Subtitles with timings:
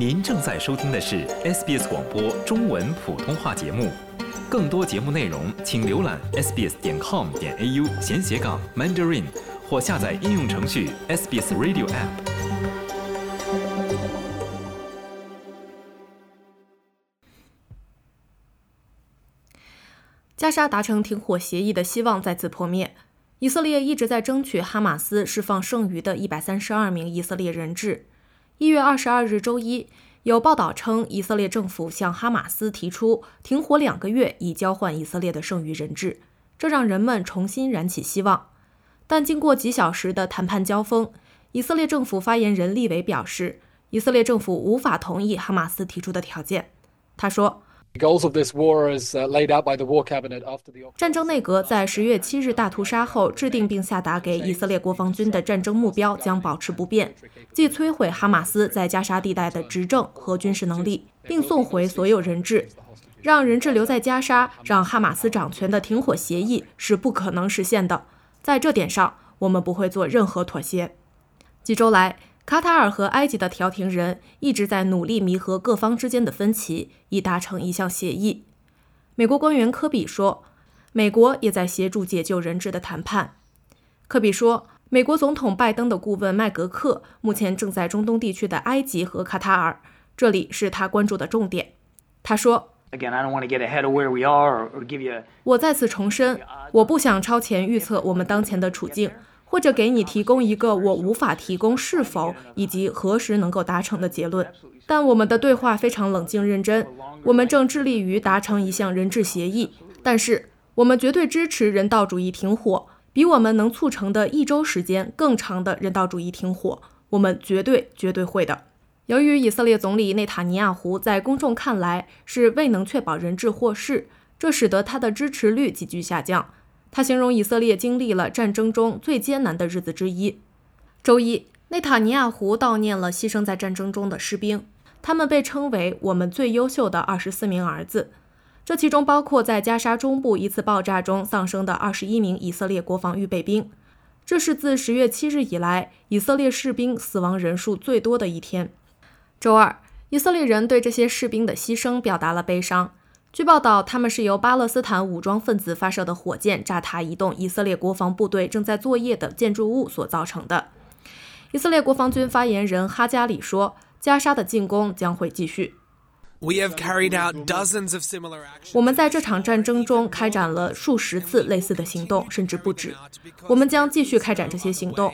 [0.00, 3.92] 您正在收听的是 SBS 广播中文普通话节目，
[4.48, 9.24] 更多节目内容请浏览 sbs 点 com 点 au 闲斜杠 mandarin
[9.68, 12.08] 或下载应用程序 SBS Radio App。
[20.34, 22.94] 加沙达成停火协议的希望再次破灭。
[23.40, 28.06] 以色列一直在争取哈马斯释放剩余的一百三十二名以色列人质。
[28.60, 29.86] 一月二十二日周一，
[30.24, 36.20] 有报道称，以色列政府向哈马斯提出停火两个月，以交换以色列的剩余人质，
[36.58, 38.48] 这让人们重新燃起希望。
[39.06, 41.10] 但经过几小时的谈判交锋，
[41.52, 46.72] 以色列政府发言人利维表示，以色列政府无法同意哈马斯提出的条件。
[47.16, 47.62] 他说。
[50.96, 57.14] 战争内阁在十月七日大屠杀后制定并下达给以色列国防军的战争目标将保持不变，
[57.52, 62.68] 即摧毁哈马斯在加沙地带的执政和军事能力，并送回所有人质。
[63.22, 68.04] 让人质留在加沙，让哈马斯掌权的停火协议是不可能实现的。
[68.40, 70.94] 在这点上，我们不会做任何妥协。
[71.64, 72.16] 几周来。
[72.46, 78.44] 卡塔尔和埃及的调停人一直在努力弥合各方之间的分歧，以达成一项协议。
[79.14, 80.42] 美国官员科比说
[80.92, 83.36] ：“美国也在协助解救人质的谈判。”
[84.08, 89.80] 科比说：“美国总统拜登的顾问麦格克目前正在中东地区的埃及和卡塔尔，
[90.16, 91.74] 这里是他关注的重点。”
[92.24, 92.74] 他说
[95.44, 96.40] ：“我再次重申，
[96.72, 99.12] 我不想超前预测我们当前的处境。”
[99.50, 104.46] 或者给你提供一个我无法提供是否以及何时能够达成的结论。
[104.86, 106.86] 但我们的对话非常冷静认真。
[107.24, 116.80] 我们正致力于达成一项人质协议，但是我们绝对支持人道主义停火，比我们能促成的一周时间更长的人道主义停火。
[117.10, 118.66] 我们绝对绝对会的。
[119.06, 124.08] 由于以色列总理内塔尼亚胡在公众看来是未能确保人质获释，
[124.38, 126.50] 这使得他的支持率急剧下降。
[126.90, 130.40] 他形容以色列经历了战争中最艰难的日子之一。
[131.02, 134.66] 周一，内塔尼亚胡悼念了牺牲在战争中的士兵，
[135.00, 138.10] 他们被称为“我们最优秀的二十四名儿子”，
[138.64, 143.70] 这其中包括在加沙中部一次爆炸中丧生的二十一名以色列国防预备兵。
[144.26, 148.72] 这是自十月七日以来以色列士兵死亡人数最多的一天。
[149.40, 149.80] 周二，
[150.10, 152.92] 以色列人对这些士兵的牺牲表达了悲伤。
[153.32, 160.66] 据报道，他们是由巴勒斯坦武装分子发射的火箭炸塌一栋以色列国防部队正在作业的建筑物所造成的。
[161.52, 165.76] 以色列国防军发言人哈加里说：“加沙的进攻将会继续。”
[168.72, 172.94] 我们在这场战争中开展了数十次类似的行动，甚至不止。
[173.46, 175.12] 我们将继续开展这些行动。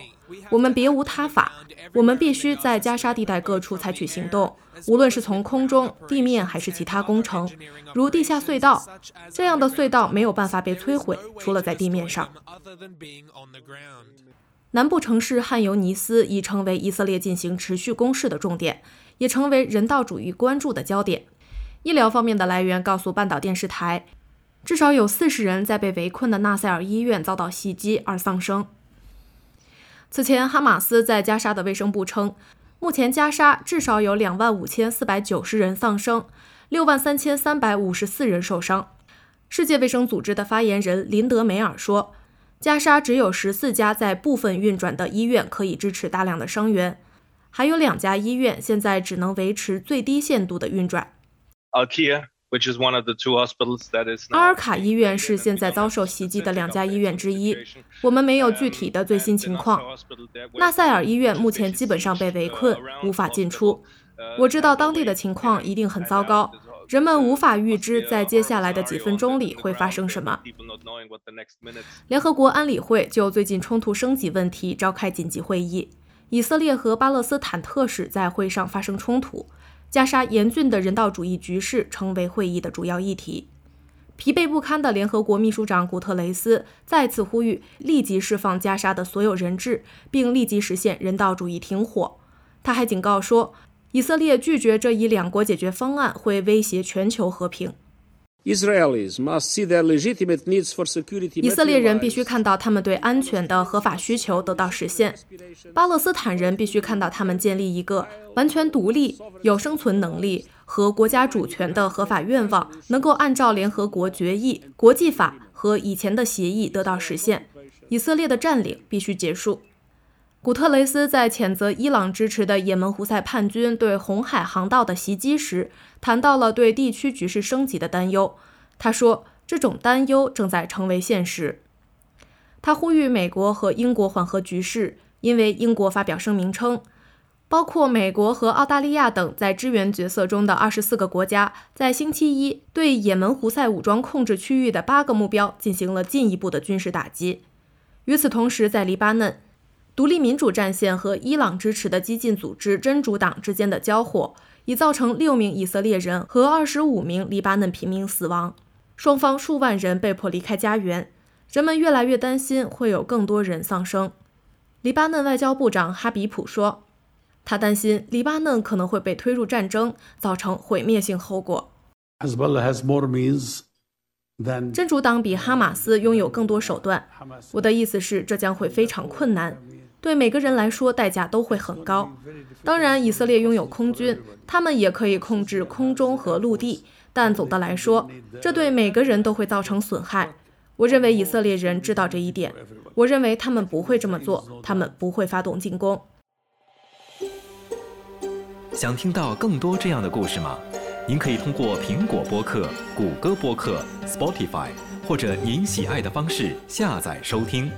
[0.51, 1.53] 我们别无他法。
[1.95, 4.57] 我们必须在加沙地带各处采取行动，
[4.87, 7.49] 无论是从空中、地面还是其他工程，
[7.95, 8.85] 如地下隧道。
[9.33, 12.29] 这样的隧道没有办法被摧毁，除了在地面上。
[14.73, 18.83] 南部城市汉尤尼斯已成为以色列进行持续攻势的重点。
[19.19, 21.25] 也成为人道主义关注的焦点。
[21.83, 24.07] 医疗方面的来源告诉半岛电视台，
[24.65, 28.67] 至少有四十人在被围困的纳赛尔医院遭到袭击而丧生。
[30.11, 32.35] 此前，哈马斯在加沙的卫生部称，
[32.81, 36.25] 目前加沙至少有两万五千四百九十人丧生，
[36.69, 38.89] 六万三千三百五十四人受伤。
[39.49, 42.13] 世界卫生组织的发言人林德梅尔说，
[42.59, 46.99] 加沙只有十四家在部分运转的医院可以支持大量的伤员。
[47.57, 51.15] 还有两家医院现在只能维持最低限度的运转。
[54.31, 57.57] 阿尔卡医院是现在遭受袭击的两家医院之一。
[58.03, 59.81] 我们没有具体的最新情况。
[60.59, 63.83] 纳赛尔医院目前基本上被围困，无法进出。
[64.39, 66.53] 我知道当地的情况一定很糟糕，
[66.91, 70.41] 人们无法预知在接下来的几分钟里会发生什么。
[72.09, 75.89] 联合国安理会就最近冲突升级问题召开紧急会议。
[76.31, 79.47] 以色列和巴勒斯坦特使在会上发生冲突，
[79.89, 83.49] 加沙严峻的人道主义局势成为会议的主要议题。
[84.17, 92.17] 疲惫不堪的联合国秘书长古特雷斯再次呼吁立即释放加沙的所有人质，并立即实现人道主义停火。
[92.63, 93.53] 他还警告说，
[93.93, 97.75] 以色列拒绝这一两国解决方案会威胁全球和平。
[98.49, 98.71] 以色
[101.65, 105.13] 列人必须看到他们对安全的合法需求得到实现。
[105.75, 108.07] 巴勒斯坦人必须看到他们建立一个
[108.37, 117.49] 完全独立、有生存能力和国家主权的合法愿望，能够按照联合国决议、国际法和以前的协议得到实现。
[117.89, 119.61] 以色列的占领必须结束。
[120.47, 128.37] 古特雷斯在谴责伊朗支持的也门胡塞叛军对红海航道的袭击时，谈到了对地区局势升级的担忧。
[128.79, 131.63] 他说：“这种担忧正在成为现实。”
[132.63, 136.81] 他呼吁美国和英国缓和局势，因为英国发表声明称，
[137.49, 147.43] 包括美国和澳大利亚等在支援角色中的二十四个国家，在星期一对也门胡塞武装控制区域的八个目标进行了进一步的军事打击。
[148.05, 149.41] 与此同时，在黎巴嫩。
[149.97, 154.35] 独立民主战线和伊朗支持的激进组织真主党之间的交火，
[154.67, 158.55] 已造成六名以色列人和二十五名黎巴嫩平民死亡，
[158.95, 161.11] 双方数万人被迫离开家园。
[161.51, 164.13] 人们越来越担心会有更多人丧生。
[164.83, 166.85] 黎巴嫩外交部长哈比普说，
[167.47, 171.73] 他担心黎巴嫩可能会被推入战争，造成毁灭性后果。
[174.75, 177.09] 真主党比哈马斯拥有更多手段。
[177.53, 179.57] 我的意思是，这将会非常困难。
[180.07, 182.13] 对每个人来说，代价都会很高。
[182.63, 184.17] 当然，以色列拥有空军，
[184.47, 186.85] 他们也可以控制空中和陆地。
[187.13, 188.09] 但总的来说，
[188.41, 190.35] 这对每个人都会造成损害。
[190.77, 192.55] 我认为以色列人知道这一点。
[192.95, 196.01] 我认为他们不会这么做，他们不会发动进攻。
[198.73, 200.57] 想听到更多这样的故事吗？
[201.09, 204.69] 您可以通过苹果播客、谷歌播客、Spotify，
[205.09, 207.69] 或者您喜爱的方式下载收听。